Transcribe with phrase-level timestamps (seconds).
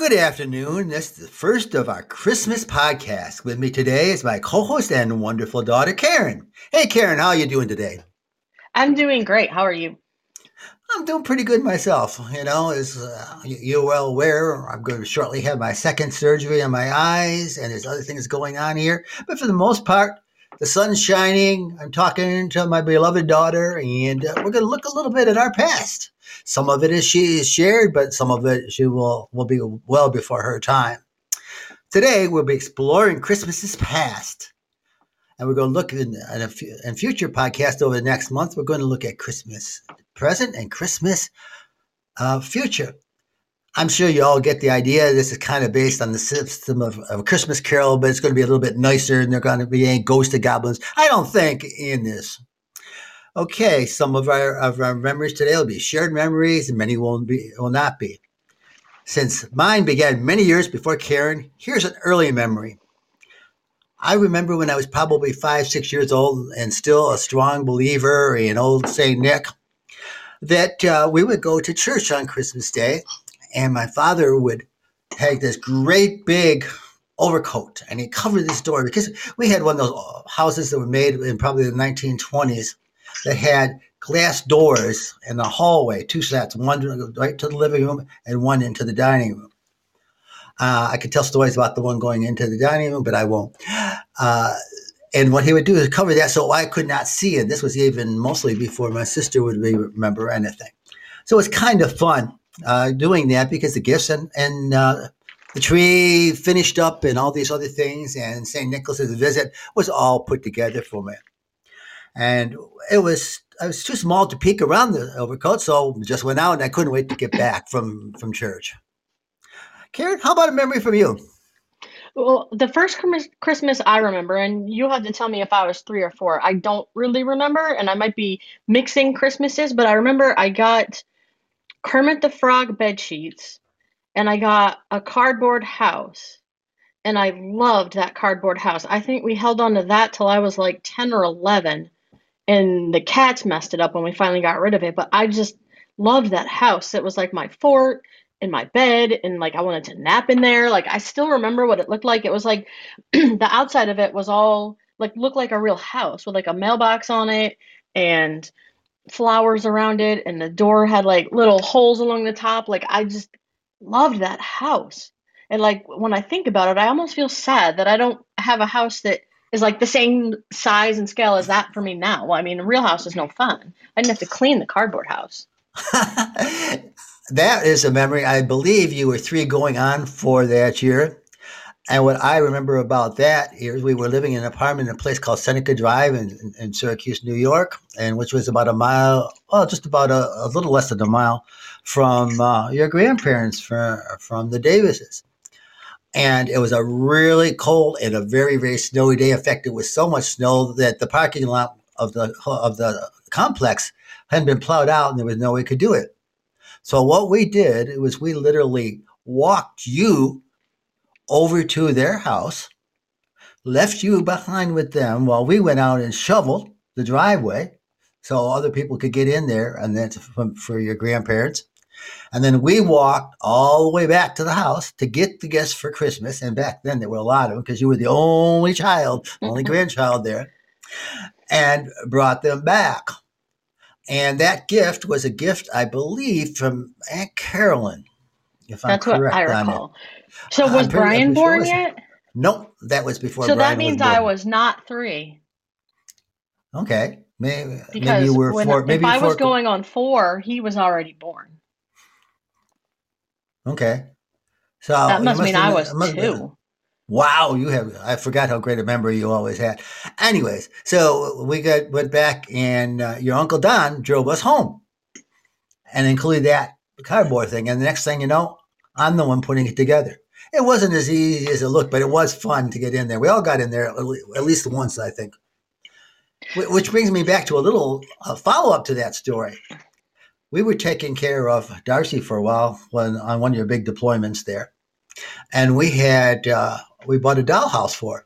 [0.00, 0.88] Good afternoon.
[0.88, 3.44] This is the first of our Christmas podcast.
[3.44, 6.46] With me today is my co-host and wonderful daughter, Karen.
[6.72, 7.98] Hey, Karen, how are you doing today?
[8.74, 9.50] I'm doing great.
[9.50, 9.98] How are you?
[10.90, 12.18] I'm doing pretty good myself.
[12.32, 16.62] You know, as uh, you're well aware, I'm going to shortly have my second surgery
[16.62, 19.04] on my eyes, and there's other things going on here.
[19.26, 20.18] But for the most part,
[20.60, 21.76] the sun's shining.
[21.78, 25.28] I'm talking to my beloved daughter, and uh, we're going to look a little bit
[25.28, 26.10] at our past.
[26.44, 29.60] Some of it is she is shared, but some of it she will will be
[29.86, 30.98] well before her time.
[31.90, 34.52] Today we'll be exploring Christmas's past,
[35.38, 36.48] and we're going to look in, a
[36.84, 38.56] in future podcast over the next month.
[38.56, 39.82] We're going to look at Christmas
[40.14, 41.30] present and Christmas
[42.18, 42.94] uh, future.
[43.76, 45.12] I'm sure you all get the idea.
[45.14, 48.32] This is kind of based on the system of, of Christmas Carol, but it's going
[48.32, 50.80] to be a little bit nicer, and they're going to be any ghost of goblins.
[50.96, 52.42] I don't think in this.
[53.36, 57.20] Okay, some of our of our memories today will be shared memories, and many will
[57.20, 58.20] be will not be.
[59.04, 62.78] Since mine began many years before Karen, here's an early memory.
[64.00, 68.34] I remember when I was probably five, six years old, and still a strong believer
[68.34, 69.46] in old Saint Nick,
[70.42, 73.04] that uh, we would go to church on Christmas Day,
[73.54, 74.66] and my father would
[75.10, 76.64] take this great big
[77.18, 80.86] overcoat and he covered this door because we had one of those houses that were
[80.86, 82.76] made in probably the 1920s
[83.24, 86.80] that had glass doors in the hallway, two sets, one
[87.16, 89.50] right to the living room and one into the dining room.
[90.58, 93.24] Uh, I could tell stories about the one going into the dining room, but I
[93.24, 93.56] won't.
[94.18, 94.54] Uh,
[95.14, 97.48] and what he would do is cover that so I could not see it.
[97.48, 100.70] This was even mostly before my sister would remember anything.
[101.24, 105.08] So it's kind of fun uh, doing that because the gifts and, and uh,
[105.54, 108.70] the tree finished up and all these other things and St.
[108.70, 111.14] Nicholas's visit was all put together for me
[112.16, 112.56] and
[112.90, 116.54] it was I was too small to peek around the overcoat, so just went out
[116.54, 118.74] and I couldn't wait to get back from from church.
[119.92, 121.18] Karen, how about a memory from you?
[122.14, 122.98] Well, the first
[123.40, 126.44] Christmas I remember, and you have to tell me if I was three or four.
[126.44, 131.04] I don't really remember, and I might be mixing Christmases, but I remember I got
[131.82, 133.60] Kermit the Frog bed sheets,
[134.14, 136.38] and I got a cardboard house,
[137.04, 138.84] and I loved that cardboard house.
[138.88, 141.90] I think we held on to that till I was like ten or eleven
[142.46, 144.96] and the cats messed it up when we finally got rid of it.
[144.96, 145.56] But I just
[145.98, 146.94] loved that house.
[146.94, 148.02] It was like my fort
[148.40, 150.70] in my bed, and like I wanted to nap in there.
[150.70, 152.24] Like I still remember what it looked like.
[152.24, 152.66] It was like
[153.12, 156.54] the outside of it was all like looked like a real house with like a
[156.54, 157.56] mailbox on it
[157.94, 158.50] and
[159.10, 162.68] flowers around it, and the door had like little holes along the top.
[162.68, 163.28] Like I just
[163.80, 165.10] loved that house.
[165.48, 168.60] And like when I think about it, I almost feel sad that I don't have
[168.60, 169.22] a house that
[169.52, 172.26] is like the same size and scale as that for me now.
[172.26, 173.72] Well, I mean, a real house is no fun.
[173.96, 175.46] I didn't have to clean the cardboard house.
[175.92, 178.24] that is a memory.
[178.24, 181.22] I believe you were three going on for that year.
[181.88, 184.98] And what I remember about that is we were living in an apartment in a
[184.98, 188.72] place called Seneca Drive in, in, in Syracuse, New York, and which was about a
[188.72, 191.44] mile, well, just about a, a little less than a mile
[191.82, 195.24] from uh, your grandparents, from, from the Davises
[196.14, 199.30] and it was a really cold and a very very snowy day.
[199.30, 203.10] In fact, it was so much snow that the parking lot of the of the
[203.30, 203.92] complex
[204.28, 206.16] hadn't been plowed out, and there was no way to do it.
[206.82, 210.42] So what we did was we literally walked you
[211.28, 212.68] over to their house,
[213.64, 217.72] left you behind with them while we went out and shoveled the driveway
[218.22, 221.64] so other people could get in there, and then for your grandparents.
[222.32, 225.72] And then we walked all the way back to the house to get the gifts
[225.72, 226.42] for Christmas.
[226.42, 229.28] And back then there were a lot of them because you were the only child,
[229.42, 230.52] only grandchild there,
[231.50, 233.08] and brought them back.
[234.08, 238.04] And that gift was a gift, I believe, from Aunt Carolyn.
[238.68, 239.94] If That's I'm correct what I recall.
[240.50, 241.96] So was pretty, Brian born yet?
[242.34, 243.46] Nope, that was before.
[243.46, 245.40] So Brian that means was I was not three.
[246.74, 248.84] Okay, maybe because maybe you were when, four.
[248.84, 251.59] Maybe if I four, was going on four, he was already born.
[253.66, 254.06] Okay.
[254.80, 256.56] So that must, must mean I was two.
[257.08, 259.80] Wow, you have I forgot how great a memory you always had.
[260.18, 264.82] Anyways, so we got went back and uh, your uncle Don drove us home
[265.92, 267.68] and included that cardboard thing.
[267.68, 268.58] And the next thing you know,
[268.96, 270.18] I'm the one putting it together.
[270.52, 273.20] It wasn't as easy as it looked, but it was fun to get in there.
[273.20, 275.34] We all got in there at least once, I think.
[276.56, 278.02] Which brings me back to a little
[278.38, 279.58] follow up to that story
[280.50, 283.84] we were taking care of Darcy for a while when on one of your big
[283.84, 284.72] deployments there,
[285.52, 288.24] and we had uh, we bought a dollhouse for it.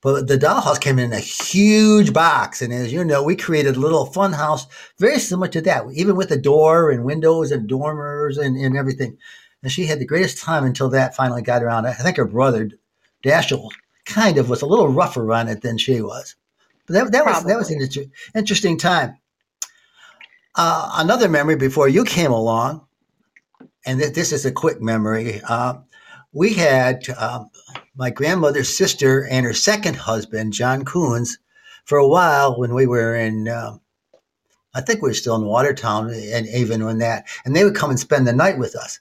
[0.00, 3.80] But the dollhouse came in a huge box, and as you know, we created a
[3.80, 4.66] little fun house
[4.98, 9.16] very similar to that, even with a door and windows and dormers and, and everything.
[9.62, 11.86] and she had the greatest time until that finally got around.
[11.86, 12.70] I think her brother,
[13.24, 13.70] Dashiell,
[14.04, 16.36] kind of was a little rougher on it than she was.
[16.86, 19.16] But that, that was that was an inter- interesting time.
[20.56, 22.86] Uh, another memory before you came along,
[23.86, 25.40] and th- this is a quick memory.
[25.48, 25.74] Uh,
[26.32, 27.50] we had um,
[27.96, 31.38] my grandmother's sister and her second husband, John Coons,
[31.84, 33.48] for a while when we were in.
[33.48, 33.78] Uh,
[34.76, 37.90] I think we were still in Watertown, and even when that, and they would come
[37.90, 39.00] and spend the night with us.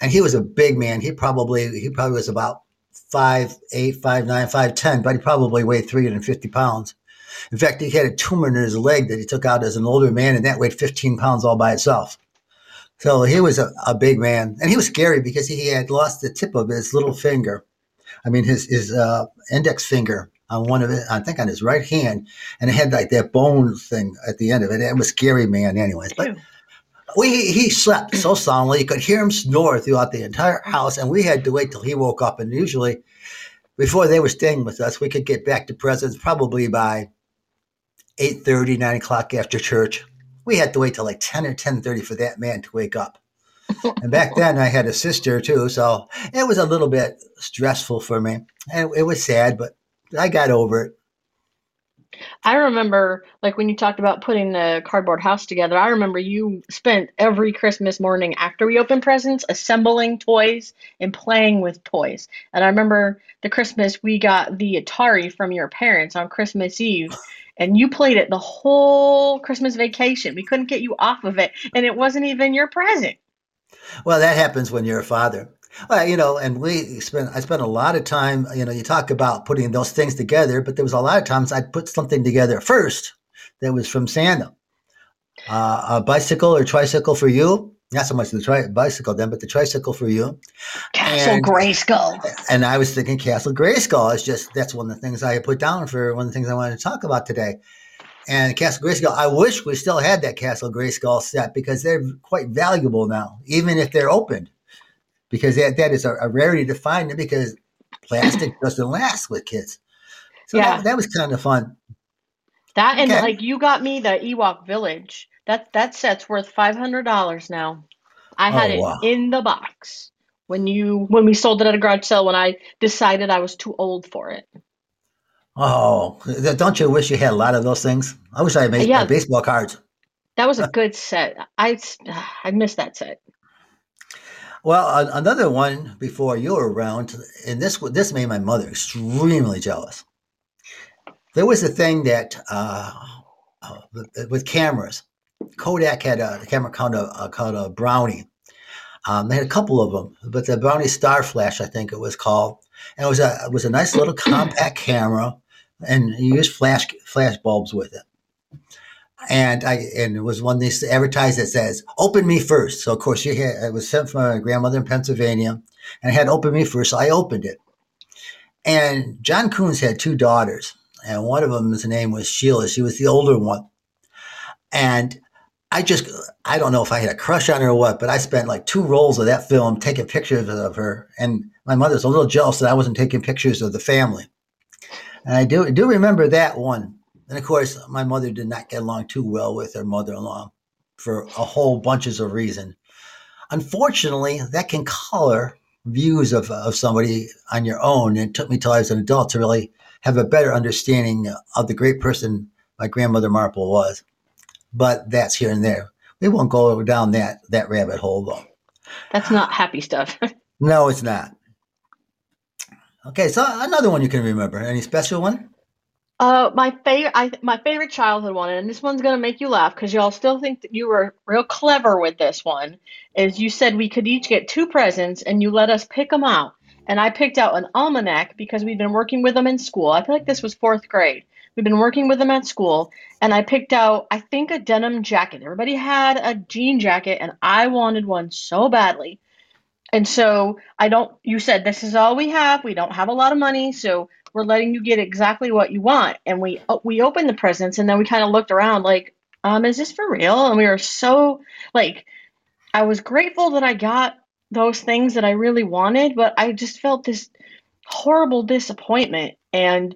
[0.00, 1.00] And he was a big man.
[1.00, 2.62] He probably he probably was about
[2.92, 6.94] five eight, five nine, five ten, but he probably weighed three hundred and fifty pounds.
[7.52, 9.86] In fact, he had a tumor in his leg that he took out as an
[9.86, 12.18] older man, and that weighed fifteen pounds all by itself.
[12.98, 16.20] So he was a, a big man, and he was scary because he had lost
[16.20, 17.64] the tip of his little finger.
[18.24, 21.62] I mean, his his uh, index finger on one of it, I think on his
[21.62, 22.26] right hand,
[22.60, 24.80] and it had like that bone thing at the end of it.
[24.80, 26.14] It was scary man, anyways.
[26.14, 26.36] But
[27.16, 31.08] we he slept so soundly you could hear him snore throughout the entire house, and
[31.08, 32.40] we had to wait till he woke up.
[32.40, 33.02] And usually,
[33.76, 37.10] before they were staying with us, we could get back to presents probably by
[38.18, 40.04] 8.30, 9 o'clock after church.
[40.44, 43.18] We had to wait till like 10 or 10.30 for that man to wake up.
[44.02, 48.00] and back then I had a sister too, so it was a little bit stressful
[48.00, 48.46] for me.
[48.72, 49.76] And it was sad, but
[50.18, 50.97] I got over it.
[52.44, 56.62] I remember, like when you talked about putting the cardboard house together, I remember you
[56.70, 62.28] spent every Christmas morning after we opened presents assembling toys and playing with toys.
[62.52, 67.10] And I remember the Christmas we got the Atari from your parents on Christmas Eve,
[67.56, 70.34] and you played it the whole Christmas vacation.
[70.34, 73.16] We couldn't get you off of it, and it wasn't even your present.
[74.04, 75.48] Well, that happens when you're a father.
[75.88, 78.82] Well, you know, and we spent, I spent a lot of time, you know, you
[78.82, 81.88] talk about putting those things together, but there was a lot of times I'd put
[81.88, 83.14] something together first
[83.60, 84.54] that was from Santa.
[85.48, 87.74] Uh, a bicycle or tricycle for you.
[87.90, 90.38] Not so much the tri- bicycle then, but the tricycle for you.
[90.92, 92.18] Castle and, Grayskull.
[92.50, 95.58] And I was thinking Castle Grayskull is just, that's one of the things I put
[95.58, 97.56] down for one of the things I wanted to talk about today.
[98.28, 102.48] And Castle Grayskull, I wish we still had that Castle Grayskull set because they're quite
[102.48, 104.50] valuable now, even if they're opened
[105.28, 107.56] because that, that is a, a rarity to find it because
[108.04, 109.78] plastic doesn't last with kids.
[110.48, 110.76] So yeah.
[110.76, 111.76] that, that was kind of fun.
[112.74, 113.22] That and okay.
[113.22, 115.28] like you got me the Ewok Village.
[115.46, 117.84] That that set's worth five hundred dollars now.
[118.36, 120.12] I had oh, it in the box
[120.46, 123.56] when you when we sold it at a garage sale when I decided I was
[123.56, 124.46] too old for it.
[125.56, 126.20] Oh,
[126.56, 128.16] don't you wish you had a lot of those things?
[128.32, 129.04] I wish I had made yeah.
[129.04, 129.80] baseball cards.
[130.36, 131.36] That was a good set.
[131.56, 131.78] I
[132.44, 133.20] I missed that set.
[134.64, 137.14] Well, another one before you were around,
[137.46, 140.04] and this this made my mother extremely jealous.
[141.34, 142.92] There was a thing that uh,
[143.62, 143.78] uh,
[144.28, 145.04] with cameras,
[145.56, 148.28] Kodak had a camera called a, uh, called a Brownie.
[149.06, 152.00] Um, they had a couple of them, but the Brownie Star Flash, I think it
[152.00, 152.58] was called,
[152.96, 155.36] and it was a it was a nice little compact camera,
[155.86, 158.02] and you used flash flash bulbs with it
[159.28, 162.82] and I and it was one they advertised that says "Open me first.
[162.82, 165.60] So of course she had it was sent from my grandmother in Pennsylvania,
[166.02, 166.90] and I had "Open me first.
[166.90, 167.58] So I opened it,
[168.64, 170.74] and John Coons had two daughters,
[171.06, 172.68] and one of them's name was Sheila.
[172.68, 173.66] She was the older one,
[174.72, 175.18] and
[175.72, 176.08] I just
[176.44, 178.48] I don't know if I had a crush on her or what, but I spent
[178.48, 182.26] like two rolls of that film taking pictures of her, and my mother's a little
[182.26, 184.26] jealous that I wasn't taking pictures of the family.
[185.24, 186.97] And I do do remember that one
[187.28, 190.22] and of course, my mother did not get along too well with her mother in
[190.22, 190.52] law
[190.96, 192.74] for a whole bunches of reasons.
[193.50, 198.16] Unfortunately, that can color views of, of somebody on your own.
[198.16, 201.32] And it took me till I was an adult to really have a better understanding
[201.56, 204.02] of the great person my grandmother Marple was.
[204.72, 205.90] But that's here and there.
[206.20, 208.44] We won't go down that, that rabbit hole though.
[209.12, 210.18] That's not happy stuff.
[210.60, 211.34] no, it's not.
[213.06, 214.58] Okay, so another one you can remember.
[214.58, 215.50] Any special one?
[216.20, 219.92] Uh, my favorite, my favorite childhood one, and this one's gonna make you laugh because
[219.92, 222.76] y'all still think that you were real clever with this one.
[223.14, 226.24] Is you said we could each get two presents, and you let us pick them
[226.24, 226.54] out.
[226.88, 229.90] And I picked out an almanac because we've been working with them in school.
[229.90, 231.24] I feel like this was fourth grade.
[231.54, 235.04] We've been working with them at school, and I picked out, I think, a denim
[235.04, 235.42] jacket.
[235.42, 239.20] Everybody had a jean jacket, and I wanted one so badly.
[239.92, 241.16] And so I don't.
[241.22, 242.62] You said this is all we have.
[242.64, 245.80] We don't have a lot of money, so we're letting you get exactly what you
[245.80, 246.18] want.
[246.26, 249.64] And we we opened the presents and then we kind of looked around like, um,
[249.64, 250.46] is this for real?
[250.46, 251.40] And we were so
[251.74, 252.06] like,
[252.72, 254.16] I was grateful that I got
[254.50, 257.30] those things that I really wanted, but I just felt this
[257.84, 259.34] horrible disappointment.
[259.52, 259.94] And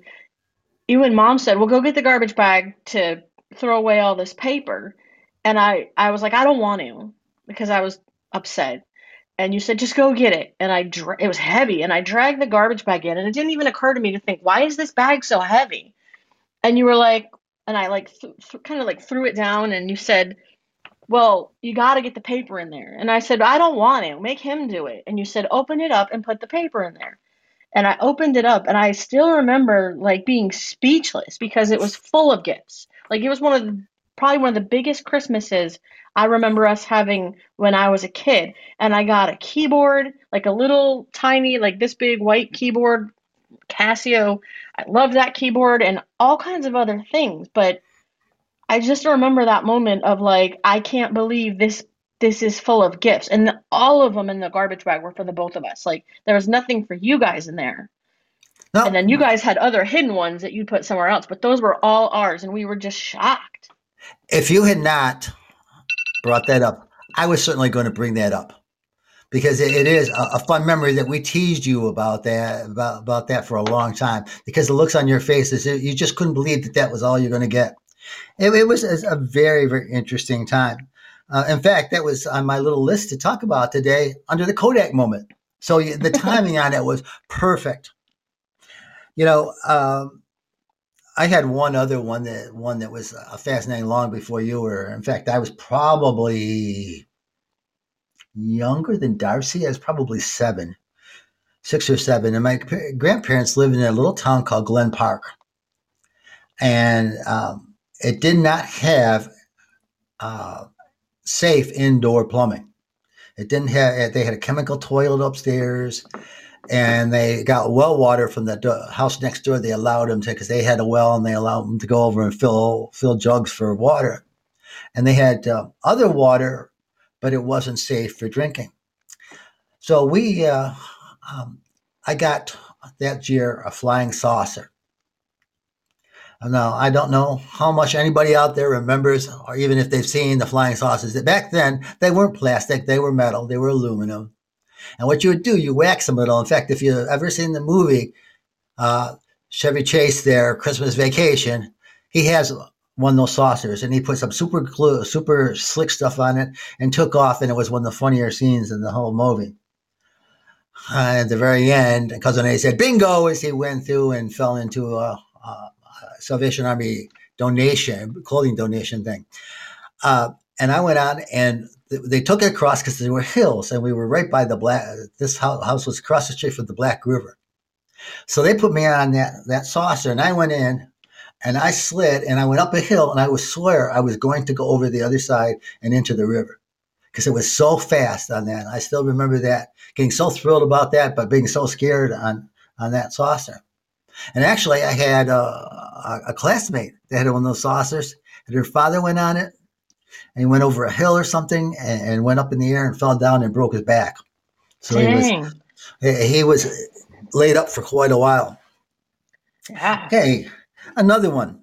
[0.89, 3.23] even mom said, well, go get the garbage bag to
[3.55, 4.97] throw away all this paper.
[5.45, 7.13] And I, I was like, I don't want to
[7.47, 7.99] because I was
[8.33, 8.87] upset.
[9.43, 10.55] And you said just go get it.
[10.61, 13.35] And i dra- it was heavy and i dragged the garbage bag in and it
[13.35, 15.95] didn't even occur to me to think why is this bag so heavy?
[16.63, 17.29] And you were like
[17.67, 20.37] and i like th- th- kind of like threw it down and you said
[21.09, 22.97] well you got to get the paper in there.
[22.99, 24.21] And i said i don't want it.
[24.21, 25.03] Make him do it.
[25.07, 27.19] And you said open it up and put the paper in there.
[27.75, 31.97] And i opened it up and i still remember like being speechless because it was
[31.97, 32.87] full of gifts.
[33.11, 33.83] Like it was one of the
[34.17, 35.79] probably one of the biggest christmases
[36.15, 40.47] I remember us having when I was a kid, and I got a keyboard, like
[40.47, 43.11] a little tiny, like this big white keyboard,
[43.69, 44.41] Casio.
[44.77, 47.83] I love that keyboard and all kinds of other things, but
[48.69, 51.85] I just remember that moment of like, I can't believe this
[52.21, 55.25] this is full of gifts, and all of them in the garbage bag were for
[55.25, 55.85] the both of us.
[55.85, 57.91] Like there was nothing for you guys in there.
[58.75, 58.85] No.
[58.85, 61.61] And then you guys had other hidden ones that you put somewhere else, but those
[61.61, 63.62] were all ours, and we were just shocked.
[64.29, 65.31] If you had not
[66.23, 66.89] brought that up.
[67.17, 68.53] I was certainly going to bring that up
[69.31, 73.03] because it, it is a, a, fun memory that we teased you about that about,
[73.03, 76.35] about that for a long time because the looks on your faces you just couldn't
[76.35, 77.75] believe that that was all you're going to get.
[78.39, 80.89] It, it was a very very interesting time.
[81.31, 84.55] Uh, in fact, that was on my little list to talk about today under the
[84.55, 85.31] Kodak moment.
[85.61, 87.93] So the timing on it was perfect.
[89.17, 90.22] You know, um,
[91.17, 94.93] I had one other one that one that was uh, fascinating long before you were.
[94.93, 97.07] In fact, I was probably
[98.35, 99.67] younger than Darcy.
[99.67, 100.75] I was probably seven,
[101.63, 102.57] six or seven, and my
[102.97, 105.25] grandparents lived in a little town called Glen Park,
[106.61, 109.31] and um, it did not have
[110.21, 110.65] uh,
[111.25, 112.69] safe indoor plumbing.
[113.37, 114.15] It didn't have.
[114.15, 116.07] They had a chemical toilet upstairs
[116.71, 119.59] and they got well water from the house next door.
[119.59, 122.05] They allowed them to because they had a well, and they allowed them to go
[122.05, 124.25] over and fill fill jugs for water.
[124.95, 126.71] And they had uh, other water,
[127.21, 128.73] but it wasn't safe for drinking.
[129.81, 130.75] So we, uh,
[131.33, 131.59] um,
[132.07, 132.57] I got
[133.01, 134.71] that year a flying saucer.
[136.45, 140.39] Now I don't know how much anybody out there remembers, or even if they've seen
[140.39, 141.21] the flying saucers.
[141.23, 144.33] Back then, they weren't plastic; they were metal, they were aluminum
[144.99, 146.41] and what you would do, you wax them a little.
[146.41, 148.15] In fact, if you've ever seen the movie
[148.79, 149.17] uh,
[149.49, 151.75] Chevy Chase, there Christmas Vacation,
[152.09, 152.53] he has
[152.97, 156.51] one of those saucers, and he put some super glue, super slick stuff on it,
[156.79, 159.55] and took off, and it was one of the funnier scenes in the whole movie.
[160.91, 164.57] Uh, at the very end, when they said bingo, as he went through and fell
[164.57, 165.73] into a, a
[166.19, 169.27] Salvation Army donation, clothing donation thing.
[170.03, 170.31] Uh,
[170.61, 173.93] and I went on and they took it across because there were hills and we
[173.93, 174.87] were right by the black
[175.19, 177.37] this house was across the street from the black river.
[178.27, 180.89] So they put me on that that saucer and i went in
[181.45, 184.17] and i slid and i went up a hill and i would swear i was
[184.17, 186.61] going to go over the other side and into the river
[187.11, 188.67] because it was so fast on that.
[188.67, 192.93] I still remember that getting so thrilled about that but being so scared on on
[192.93, 193.63] that saucer.
[194.35, 198.15] And actually i had a, a classmate that had one of those saucers
[198.47, 199.55] and her father went on it
[200.35, 202.87] and he went over a hill or something and, and, went up in the air
[202.87, 204.17] and fell down and broke his back.
[204.81, 205.23] So Dang.
[205.23, 205.55] he was
[206.01, 206.89] he was
[207.33, 208.59] laid up for quite a while.
[209.71, 210.05] Yeah.
[210.07, 210.49] Okay,
[210.97, 211.63] another one.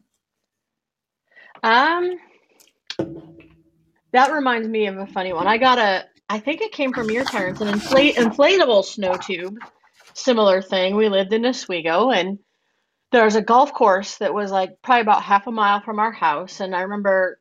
[1.63, 2.17] Um,
[4.11, 5.47] that reminds me of a funny one.
[5.47, 6.05] I got a.
[6.29, 9.57] I think it came from your parents, an inflate, inflatable snow tube.
[10.13, 10.95] Similar thing.
[10.95, 12.39] We lived in Oswego, and
[13.11, 16.11] there was a golf course that was like probably about half a mile from our
[16.11, 16.59] house.
[16.59, 17.38] And I remember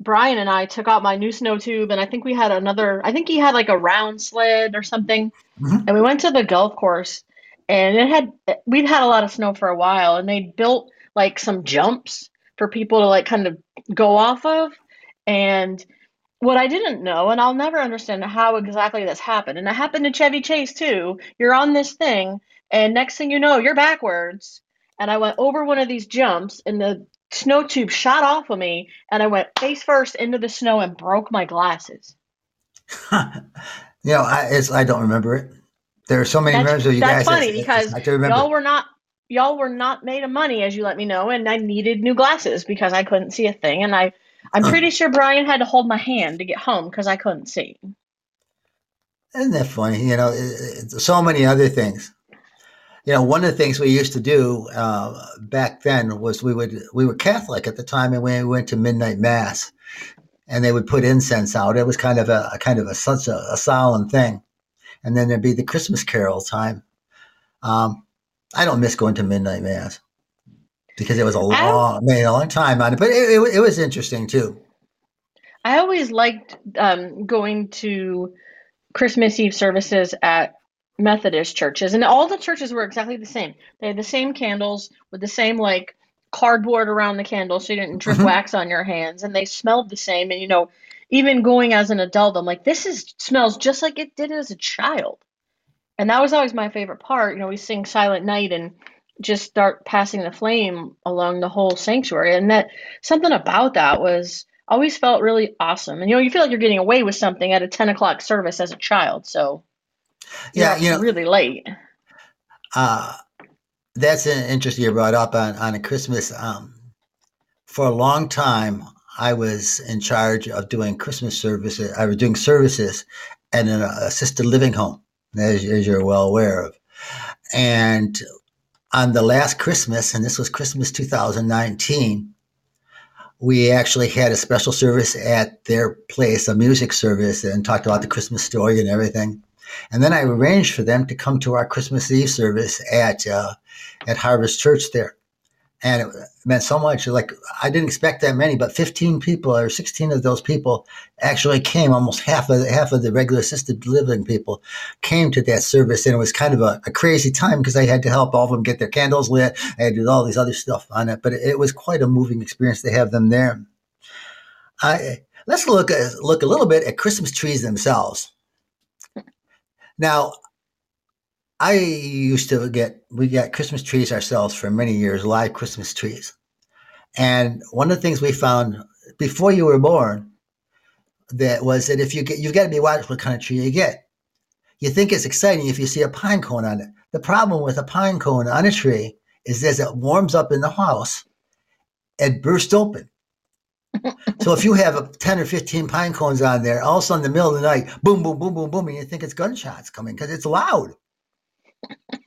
[0.00, 3.02] Brian and I took out my new snow tube, and I think we had another.
[3.04, 5.30] I think he had like a round sled or something,
[5.60, 5.86] mm-hmm.
[5.86, 7.22] and we went to the golf course,
[7.68, 8.32] and it had
[8.66, 12.30] we'd had a lot of snow for a while, and they built like some jumps
[12.56, 13.58] for people to like kind of
[13.94, 14.72] go off of,
[15.26, 15.84] and
[16.38, 20.06] what I didn't know, and I'll never understand how exactly this happened, and it happened
[20.06, 21.20] to Chevy Chase too.
[21.38, 22.40] You're on this thing,
[22.70, 24.62] and next thing you know, you're backwards,
[24.98, 28.58] and I went over one of these jumps, and the snow tube shot off of
[28.58, 32.16] me and I went face first into the snow and broke my glasses.
[33.12, 33.20] you
[34.04, 35.50] know, I I don't remember it.
[36.08, 37.24] There are so many that's, of you guys.
[37.24, 37.38] that's guys.
[37.38, 38.86] funny because y'all were not
[39.28, 42.14] y'all were not made of money as you let me know, and I needed new
[42.14, 44.12] glasses because I couldn't see a thing, and I
[44.52, 47.46] I'm pretty sure Brian had to hold my hand to get home because I couldn't
[47.46, 47.78] see.
[49.36, 50.04] Isn't that funny?
[50.04, 52.12] You know, so many other things
[53.04, 56.54] you know, one of the things we used to do uh, back then was we
[56.54, 59.72] would we were Catholic at the time, and we went to midnight mass,
[60.46, 61.76] and they would put incense out.
[61.76, 64.42] It was kind of a, a kind of a such a, a, solemn thing,
[65.02, 66.82] and then there'd be the Christmas Carol time.
[67.62, 68.04] Um,
[68.54, 70.00] I don't miss going to midnight mass
[70.96, 73.54] because it was a long, I mean, a long time on it, but it, it,
[73.56, 74.60] it was interesting too.
[75.64, 78.34] I always liked um, going to
[78.92, 80.59] Christmas Eve services at
[81.00, 83.54] Methodist churches, and all the churches were exactly the same.
[83.80, 85.96] They had the same candles with the same like
[86.30, 88.26] cardboard around the candle so you didn't drip mm-hmm.
[88.26, 90.30] wax on your hands, and they smelled the same.
[90.30, 90.70] And you know,
[91.10, 94.50] even going as an adult, I'm like, this is smells just like it did as
[94.50, 95.18] a child.
[95.98, 97.34] And that was always my favorite part.
[97.34, 98.72] You know, we sing Silent Night and
[99.20, 102.34] just start passing the flame along the whole sanctuary.
[102.34, 102.68] And that
[103.02, 106.00] something about that was always felt really awesome.
[106.00, 108.22] And you know, you feel like you're getting away with something at a 10 o'clock
[108.22, 109.26] service as a child.
[109.26, 109.64] So
[110.54, 111.66] yeah, you know, really late.
[112.74, 113.16] Uh,
[113.94, 116.32] that's an interesting you brought up on, on a Christmas.
[116.32, 116.74] Um,
[117.66, 118.84] for a long time,
[119.18, 121.92] I was in charge of doing Christmas services.
[121.96, 123.04] I was doing services
[123.52, 125.02] at an assisted living home,
[125.36, 126.74] as, as you're well aware of.
[127.52, 128.18] And
[128.92, 132.34] on the last Christmas, and this was Christmas 2019,
[133.40, 138.02] we actually had a special service at their place, a music service, and talked about
[138.02, 139.42] the Christmas story and everything.
[139.90, 143.54] And then I arranged for them to come to our Christmas Eve service at uh,
[144.06, 145.16] at Harvest Church there
[145.82, 147.06] and it meant so much.
[147.06, 150.86] Like I didn't expect that many, but 15 people or 16 of those people
[151.20, 151.92] actually came.
[151.92, 154.62] Almost half of the, half of the regular assisted living people
[155.00, 157.86] came to that service, and it was kind of a, a crazy time because I
[157.86, 159.58] had to help all of them get their candles lit.
[159.78, 162.02] I had to do all these other stuff on it, but it, it was quite
[162.02, 163.64] a moving experience to have them there.
[164.82, 168.32] I, let's look look a little bit at Christmas trees themselves.
[170.00, 170.32] Now,
[171.60, 176.32] I used to get, we got Christmas trees ourselves for many years, live Christmas trees.
[177.18, 178.82] And one of the things we found
[179.18, 180.32] before you were born
[181.34, 183.60] that was that if you get, you've got to be watchful what kind of tree
[183.60, 184.08] you get.
[184.78, 186.88] You think it's exciting if you see a pine cone on it.
[187.12, 190.62] The problem with a pine cone on a tree is as it warms up in
[190.62, 191.24] the house,
[192.18, 193.10] it bursts open.
[194.40, 197.24] So if you have 10 or 15 pine cones on there, all of a sudden
[197.24, 199.34] in the middle of the night, boom, boom, boom, boom, boom, and you think it's
[199.34, 200.92] gunshots coming because it's loud.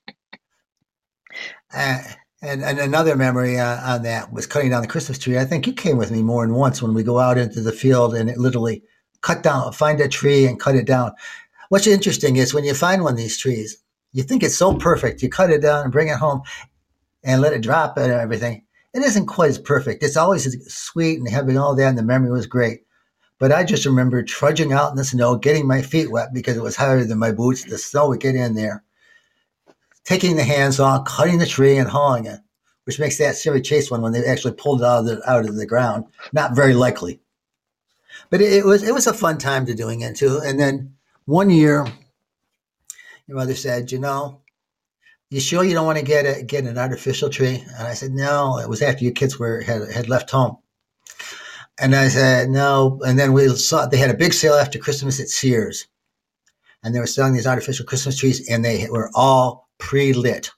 [1.76, 1.98] Uh,
[2.44, 5.40] and, and another memory uh, on that was cutting down the Christmas tree.
[5.40, 7.72] I think you came with me more than once when we go out into the
[7.72, 8.84] field and it literally
[9.22, 11.14] cut down, find a tree and cut it down.
[11.70, 13.78] What's interesting is when you find one of these trees,
[14.12, 15.24] you think it's so perfect.
[15.24, 16.42] You cut it down and bring it home
[17.24, 18.66] and let it drop and everything.
[18.94, 20.04] It isn't quite as perfect.
[20.04, 22.84] It's always sweet and having all that, and the memory was great.
[23.40, 26.64] But I just remember trudging out in the snow, getting my feet wet because it
[26.64, 27.64] was higher than my boots.
[27.64, 28.84] The snow would get in there
[30.04, 32.40] taking the hands on, cutting the tree, and hauling it,
[32.86, 35.48] which makes that Chevy Chase one when they actually pulled it out of the, out
[35.48, 37.20] of the ground not very likely.
[38.30, 40.40] But it, it was it was a fun time to doing it too.
[40.44, 41.86] And then one year,
[43.28, 44.42] your mother said, "You know,
[45.34, 48.12] you sure you don't want to get a, get an artificial tree?" And I said,
[48.12, 50.58] "No." It was after your kids were had had left home.
[51.80, 53.00] And I said, no.
[53.06, 55.88] And then we saw they had a big sale after Christmas at Sears.
[56.84, 60.52] And they were selling these artificial Christmas trees, and they were all pre lit.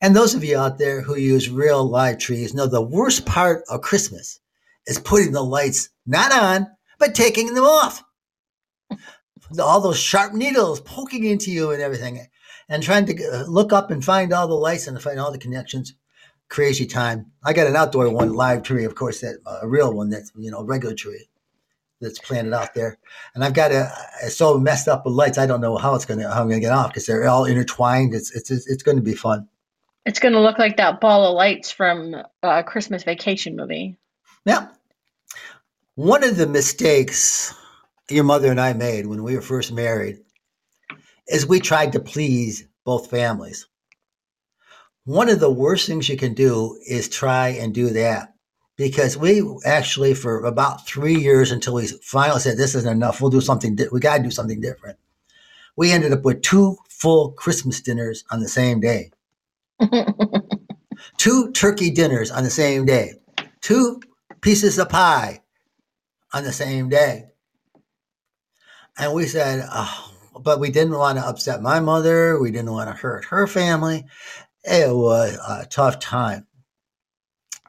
[0.00, 3.64] And those of you out there who use real live trees know the worst part
[3.68, 4.38] of Christmas
[4.86, 8.04] is putting the lights not on, but taking them off.
[9.58, 12.24] all those sharp needles poking into you and everything,
[12.68, 15.38] and trying to uh, look up and find all the lights and find all the
[15.38, 15.94] connections.
[16.48, 17.32] Crazy time.
[17.44, 20.32] I got an outdoor one, live tree, of course, that uh, a real one that's
[20.36, 21.28] you know regular tree
[22.00, 22.98] that's planted out there.
[23.34, 23.90] And I've got a
[24.22, 25.36] it's so messed up with lights.
[25.36, 28.14] I don't know how it's gonna how I'm gonna get off because they're all intertwined.
[28.14, 29.48] It's it's it's going to be fun.
[30.06, 33.98] It's going to look like that ball of lights from a Christmas Vacation movie.
[34.46, 34.68] Yeah.
[35.96, 37.54] One of the mistakes
[38.08, 40.20] your mother and I made when we were first married
[41.28, 43.66] is we tried to please both families.
[45.04, 48.34] One of the worst things you can do is try and do that
[48.76, 53.20] because we actually for about three years until we finally said this isn't enough.
[53.20, 54.98] We'll do something di- we got to do something different.
[55.76, 59.10] We ended up with two full christmas dinners on the same day.
[61.16, 63.14] Two turkey dinners on the same day.
[63.60, 64.00] Two
[64.40, 65.42] pieces of pie
[66.32, 67.26] on the same day.
[68.96, 70.07] And we said oh,
[70.42, 74.04] but we didn't want to upset my mother we didn't want to hurt her family.
[74.64, 76.46] It was a tough time.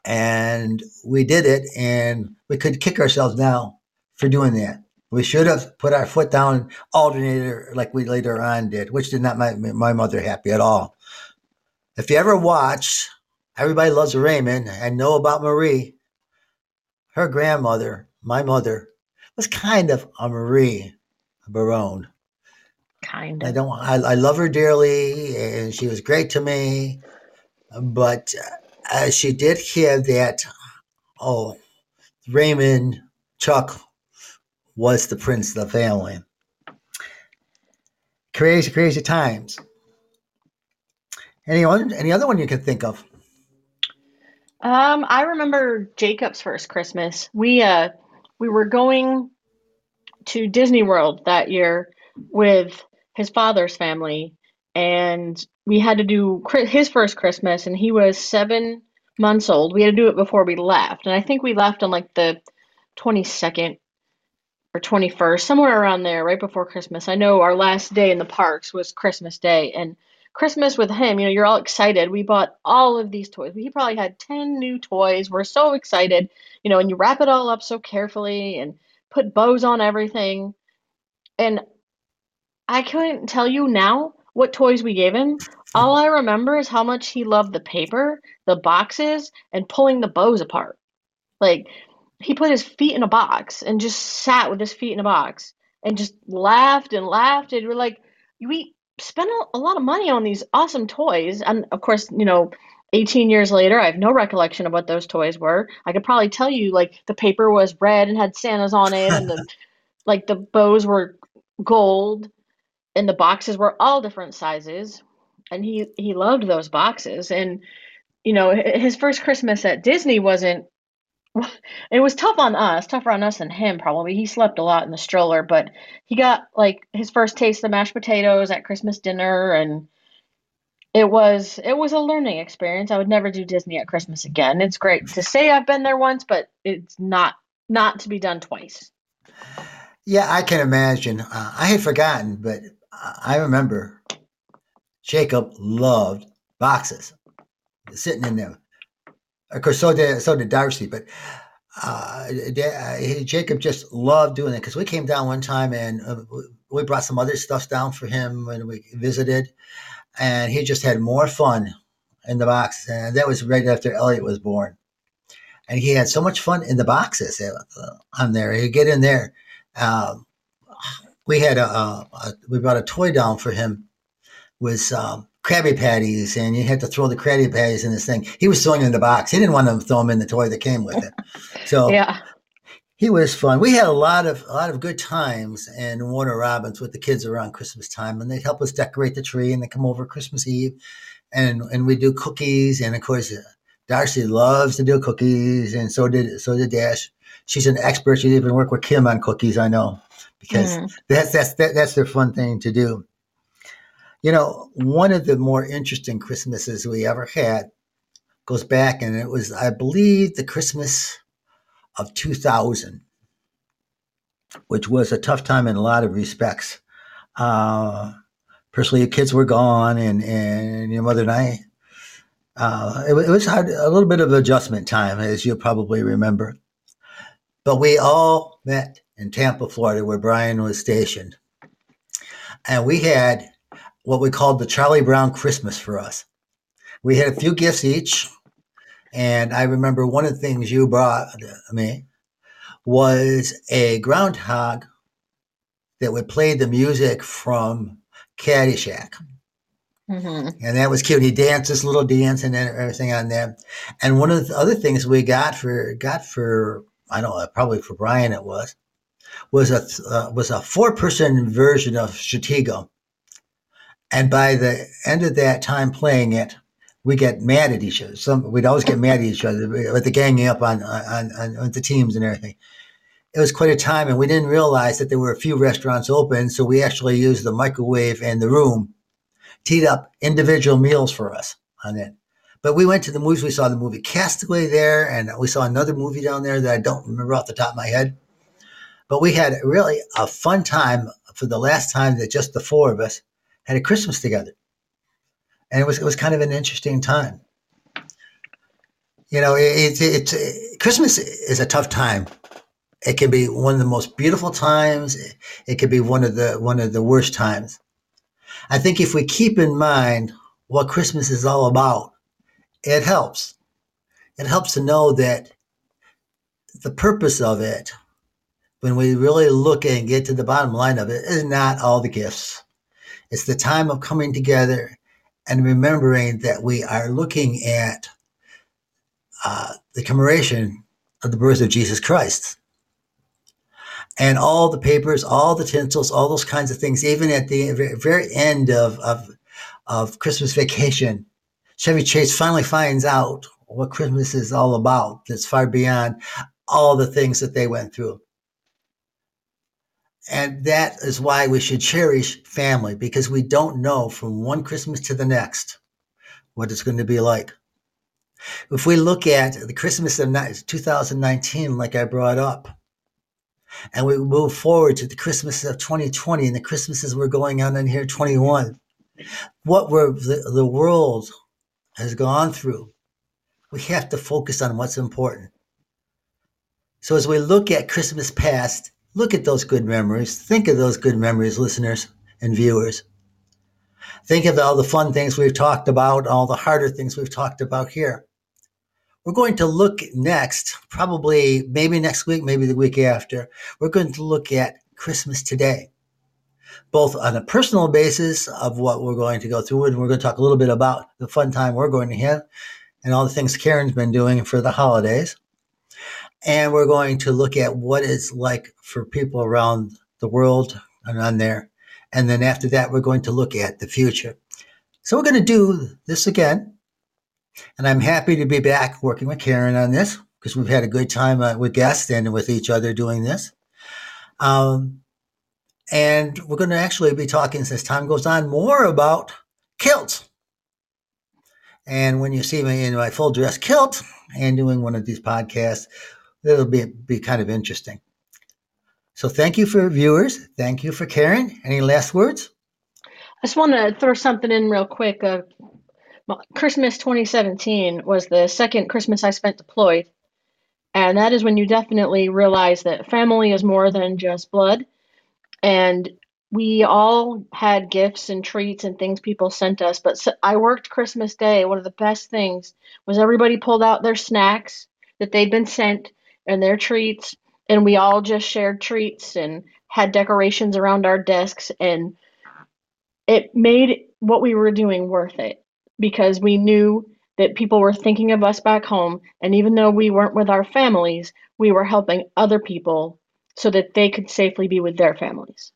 [0.05, 3.79] And we did it and we could kick ourselves now
[4.15, 4.83] for doing that.
[5.11, 9.21] We should have put our foot down alternator like we later on did which did
[9.21, 10.95] not make my mother happy at all.
[11.97, 13.09] If you ever watch
[13.57, 15.95] everybody loves raymond and know about marie
[17.13, 18.89] her grandmother my mother
[19.35, 20.93] was kind of a marie
[21.47, 22.07] barone
[23.01, 26.99] kind of i don't I, I love her dearly and she was great to me
[27.81, 28.33] but
[28.91, 30.43] uh, she did hear that,
[31.19, 31.57] oh,
[32.27, 33.01] Raymond
[33.37, 33.79] Chuck
[34.75, 36.19] was the prince of the family.
[38.33, 39.59] crazy, crazy times.
[41.47, 43.03] Anyone, any other one you can think of?
[44.61, 47.29] Um, I remember Jacob's first Christmas.
[47.33, 47.89] We uh
[48.39, 49.31] we were going
[50.25, 51.89] to Disney World that year
[52.29, 52.83] with
[53.19, 54.33] his father's family,
[54.73, 58.81] and we had to do his first Christmas, and he was seven
[59.19, 59.73] months old.
[59.73, 62.13] We had to do it before we left, and I think we left on like
[62.13, 62.41] the
[62.95, 63.77] twenty second
[64.75, 67.07] or 21st, somewhere around there, right before Christmas.
[67.07, 69.95] I know our last day in the parks was Christmas Day, and
[70.31, 72.09] Christmas with him, you know, you're all excited.
[72.09, 73.53] We bought all of these toys.
[73.55, 75.29] He probably had 10 new toys.
[75.29, 76.29] We're so excited,
[76.63, 78.75] you know, and you wrap it all up so carefully and
[79.09, 80.53] put bows on everything.
[81.39, 81.61] And
[82.69, 85.39] I couldn't tell you now what toys we gave him.
[85.73, 90.07] All I remember is how much he loved the paper, the boxes, and pulling the
[90.07, 90.77] bows apart.
[91.41, 91.65] Like,
[92.19, 95.03] he put his feet in a box and just sat with his feet in a
[95.03, 95.53] box
[95.83, 97.53] and just laughed and laughed.
[97.53, 97.99] And we're like,
[98.39, 101.41] we spent a lot of money on these awesome toys.
[101.41, 102.51] And of course, you know,
[102.93, 105.69] 18 years later, I have no recollection of what those toys were.
[105.87, 109.11] I could probably tell you like the paper was red and had Santa's on it,
[109.11, 109.43] and the
[110.05, 111.17] like the bows were
[111.63, 112.29] gold,
[112.99, 115.01] and the boxes were all different sizes.
[115.49, 117.31] And he he loved those boxes.
[117.31, 117.61] And
[118.25, 120.65] you know, his first Christmas at Disney wasn't
[121.91, 124.15] it was tough on us, tougher on us than him probably.
[124.15, 125.69] He slept a lot in the stroller, but
[126.05, 129.87] he got like his first taste of mashed potatoes at Christmas dinner and
[130.93, 132.91] it was it was a learning experience.
[132.91, 134.59] I would never do Disney at Christmas again.
[134.59, 137.35] It's great to say I've been there once, but it's not
[137.69, 138.91] not to be done twice.
[140.05, 141.21] Yeah, I can imagine.
[141.21, 144.01] Uh, I had forgotten, but I remember
[145.03, 146.25] Jacob loved
[146.59, 147.13] boxes,
[147.91, 148.59] sitting in them
[149.51, 151.05] of course, so did so did Darcy, but
[151.81, 152.27] uh,
[153.23, 156.23] Jacob just loved doing it because we came down one time and uh,
[156.71, 159.51] we brought some other stuff down for him when we visited,
[160.19, 161.73] and he just had more fun
[162.27, 162.87] in the box.
[162.89, 164.77] And that was right after Elliot was born,
[165.67, 168.53] and he had so much fun in the boxes uh, on there.
[168.53, 169.33] He'd get in there.
[169.75, 170.25] Um,
[171.29, 173.87] we had a, a, a, we brought a toy down for him
[174.59, 178.25] with um, Krabby Patties, and you had to throw the Krabby Patties in this thing.
[178.39, 179.29] He was throwing them in the box.
[179.29, 181.13] He didn't want to throw them in the toy that came with it.
[181.67, 182.17] So yeah,
[182.95, 183.59] he was fun.
[183.59, 186.99] We had a lot of a lot of good times in Warner Robins with the
[186.99, 190.07] kids around Christmas time, and they'd help us decorate the tree, and they come over
[190.07, 190.81] Christmas Eve,
[191.31, 193.31] and and we do cookies, and of course.
[193.87, 197.11] Darcy loves to do cookies, and so did so did Dash.
[197.47, 198.17] She's an expert.
[198.17, 199.57] She even worked with Kim on cookies.
[199.57, 199.99] I know
[200.39, 200.89] because mm.
[201.07, 203.05] that's that's that, that's their fun thing to do.
[204.21, 207.71] You know, one of the more interesting Christmases we ever had
[208.45, 211.17] goes back, and it was, I believe, the Christmas
[211.97, 213.01] of 2000,
[214.67, 216.81] which was a tough time in a lot of respects.
[217.37, 218.13] Uh,
[218.71, 221.59] personally, your kids were gone, and, and your mother and I.
[222.57, 226.57] Uh, it, it was hard, a little bit of adjustment time, as you probably remember.
[227.63, 231.35] But we all met in Tampa, Florida, where Brian was stationed.
[232.65, 233.43] And we had
[234.03, 236.25] what we called the Charlie Brown Christmas for us.
[237.03, 238.29] We had a few gifts each.
[239.13, 241.27] And I remember one of the things you brought
[241.71, 242.05] me
[242.85, 244.85] was a groundhog
[245.99, 247.99] that would play the music from
[248.39, 249.15] Caddyshack.
[250.09, 250.65] Mm-hmm.
[250.65, 251.21] And that was cute.
[251.21, 253.57] He danced this little dance and everything on there.
[254.01, 257.81] And one of the other things we got for got for I don't know probably
[257.81, 258.75] for Brian it was
[259.51, 262.89] was a uh, was a four person version of Stratego.
[264.11, 266.55] And by the end of that time playing it,
[267.03, 268.15] we get mad at each other.
[268.15, 271.57] Some we'd always get mad at each other with the ganging up on, on, on,
[271.57, 272.55] on the teams and everything.
[273.33, 276.09] It was quite a time, and we didn't realize that there were a few restaurants
[276.09, 276.49] open.
[276.49, 278.95] So we actually used the microwave and the room,
[279.63, 282.13] teed up individual meals for us on it.
[282.61, 283.43] But we went to the movies.
[283.43, 286.79] We saw the movie Castaway there, and we saw another movie down there that I
[286.79, 288.17] don't remember off the top of my head.
[289.09, 292.91] But we had really a fun time for the last time that just the four
[292.91, 293.21] of us
[293.63, 294.53] had a Christmas together,
[295.71, 297.41] and it was it was kind of an interesting time.
[299.29, 302.27] You know, it's it, it, Christmas is a tough time.
[303.05, 305.17] It can be one of the most beautiful times.
[305.67, 307.79] It can be one of the one of the worst times.
[308.69, 310.33] I think if we keep in mind
[310.67, 312.13] what Christmas is all about,
[312.83, 313.55] it helps.
[314.37, 315.51] It helps to know that
[316.83, 317.91] the purpose of it,
[318.81, 322.01] when we really look and get to the bottom line of it, is not all
[322.01, 322.63] the gifts.
[323.31, 324.97] It's the time of coming together
[325.47, 328.09] and remembering that we are looking at
[329.45, 330.83] uh, the commemoration
[331.23, 332.55] of the birth of Jesus Christ.
[334.19, 337.05] and all the papers, all the tinsels, all those kinds of things.
[337.05, 339.29] Even at the very end of of,
[339.87, 341.25] of Christmas Vacation,
[341.77, 345.21] Chevy Chase finally finds out what Christmas is all about.
[345.27, 346.21] That's far beyond
[346.67, 348.21] all the things that they went through.
[350.29, 354.99] And that is why we should cherish family because we don't know from one Christmas
[355.01, 355.79] to the next
[356.53, 357.51] what it's going to be like.
[358.71, 360.33] If we look at the Christmas of
[360.65, 362.69] 2019, like I brought up,
[363.93, 367.75] and we move forward to the Christmas of 2020 and the Christmases we're going on
[367.75, 368.79] in here 21,
[369.63, 371.29] what we're, the, the world
[371.95, 372.91] has gone through,
[373.71, 375.51] we have to focus on what's important.
[377.01, 380.41] So as we look at Christmas past, look at those good memories.
[380.41, 382.07] Think of those good memories, listeners
[382.41, 383.03] and viewers.
[384.25, 387.61] Think of all the fun things we've talked about, all the harder things we've talked
[387.61, 388.25] about here.
[389.25, 393.49] We're going to look next, probably maybe next week, maybe the week after.
[393.79, 395.91] We're going to look at Christmas today,
[396.91, 400.19] both on a personal basis of what we're going to go through, and we're going
[400.19, 402.43] to talk a little bit about the fun time we're going to have
[403.03, 405.35] and all the things Karen's been doing for the holidays.
[406.45, 411.19] And we're going to look at what it's like for people around the world and
[411.19, 411.69] on there.
[412.11, 414.37] And then after that, we're going to look at the future.
[415.03, 416.75] So we're going to do this again.
[417.77, 420.87] And I'm happy to be back working with Karen on this because we've had a
[420.87, 423.51] good time uh, with guests and with each other doing this.
[424.39, 425.01] Um,
[425.91, 429.33] and we're going to actually be talking as time goes on more about
[429.79, 430.29] kilts.
[431.87, 434.03] And when you see me in my full dress kilt
[434.37, 435.87] and doing one of these podcasts,
[436.43, 438.01] it'll be, be kind of interesting.
[439.13, 440.47] So thank you for viewers.
[440.57, 441.59] Thank you for Karen.
[441.65, 442.49] Any last words?
[443.05, 445.23] I just want to throw something in real quick.
[445.23, 445.41] Uh,
[446.55, 450.05] Christmas 2017 was the second Christmas I spent deployed.
[450.93, 454.85] And that is when you definitely realize that family is more than just blood.
[455.61, 456.09] And
[456.51, 459.99] we all had gifts and treats and things people sent us.
[459.99, 461.65] But I worked Christmas Day.
[461.65, 462.73] One of the best things
[463.05, 464.87] was everybody pulled out their snacks
[465.19, 466.11] that they'd been sent
[466.49, 467.35] and their treats.
[467.69, 471.71] And we all just shared treats and had decorations around our desks.
[471.79, 472.15] And
[473.27, 475.63] it made what we were doing worth it
[475.99, 479.21] because we knew that people were thinking of us back home.
[479.41, 483.19] And even though we weren't with our families, we were helping other people
[483.55, 485.71] so that they could safely be with their families.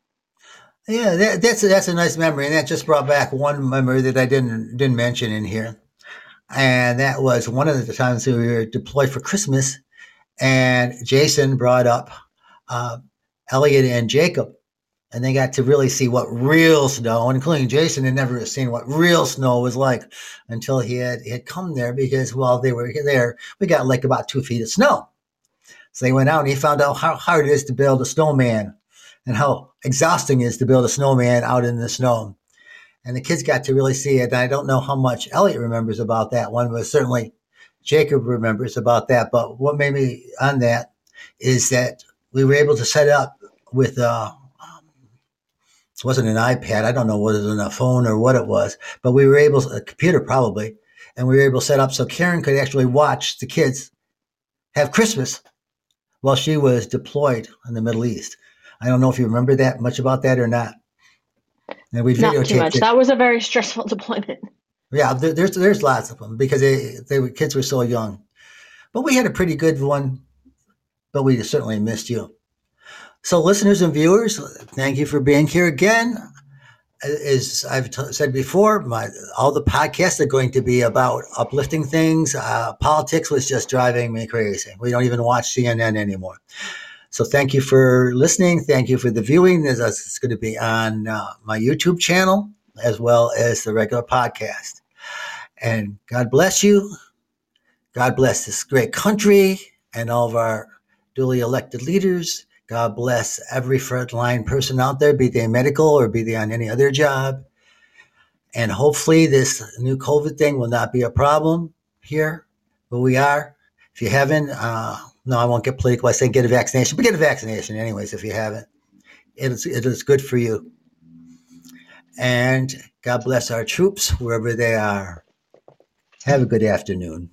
[0.87, 4.17] Yeah, that, that's that's a nice memory, and that just brought back one memory that
[4.17, 5.81] I didn't didn't mention in here,
[6.53, 9.79] and that was one of the times we were deployed for Christmas,
[10.39, 12.09] and Jason brought up
[12.69, 12.97] uh,
[13.51, 14.53] Elliot and Jacob,
[15.11, 18.87] and they got to really see what real snow, including Jason had never seen what
[18.87, 20.03] real snow was like
[20.49, 24.03] until he had he had come there because while they were there, we got like
[24.03, 25.07] about two feet of snow.
[25.91, 28.05] So they went out and he found out how hard it is to build a
[28.05, 28.75] snowman
[29.27, 32.35] and how exhausting it is to build a snowman out in the snow.
[33.05, 34.31] And the kids got to really see it.
[34.31, 37.33] And I don't know how much Elliot remembers about that one, but certainly
[37.83, 39.29] Jacob remembers about that.
[39.31, 40.93] But what made me on that
[41.39, 43.37] is that we were able to set up
[43.71, 44.31] with uh,
[46.03, 46.83] it wasn't an iPad.
[46.83, 49.37] I don't know whether it was a phone or what it was, but we were
[49.37, 50.75] able, a computer probably,
[51.15, 53.89] and we were able to set up so Karen could actually watch the kids
[54.75, 55.41] have Christmas
[56.21, 58.35] while she was deployed in the Middle East.
[58.81, 60.73] I don't know if you remember that much about that or not.
[61.93, 62.75] And we not too much.
[62.75, 62.81] It.
[62.81, 64.39] That was a very stressful deployment.
[64.93, 68.23] Yeah, there, there's there's lots of them because they they were, kids were so young,
[68.93, 70.21] but we had a pretty good one.
[71.11, 72.35] But we certainly missed you.
[73.25, 74.37] So, listeners and viewers,
[74.75, 76.17] thank you for being here again.
[77.03, 81.85] As I've t- said before, my, all the podcasts are going to be about uplifting
[81.85, 82.35] things.
[82.35, 84.71] Uh, politics was just driving me crazy.
[84.79, 86.39] We don't even watch CNN anymore.
[87.11, 88.61] So, thank you for listening.
[88.61, 89.65] Thank you for the viewing.
[89.65, 92.49] It's going to be on uh, my YouTube channel
[92.83, 94.82] as well as the regular podcast.
[95.63, 96.95] And God bless you.
[97.93, 99.59] God bless this great country
[99.95, 100.67] and all of our
[101.15, 102.45] duly elected leaders.
[102.67, 106.69] God bless every frontline person out there, be they medical or be they on any
[106.69, 107.43] other job.
[108.53, 112.45] And hopefully, this new COVID thing will not be a problem here
[112.93, 113.55] but we are.
[113.95, 114.95] If you haven't, uh,
[115.25, 116.09] no, I won't get political.
[116.09, 118.67] I say get a vaccination, but get a vaccination anyways if you haven't.
[119.35, 120.71] It is, it is good for you.
[122.19, 122.71] And
[123.01, 125.25] God bless our troops wherever they are.
[126.25, 127.32] Have a good afternoon.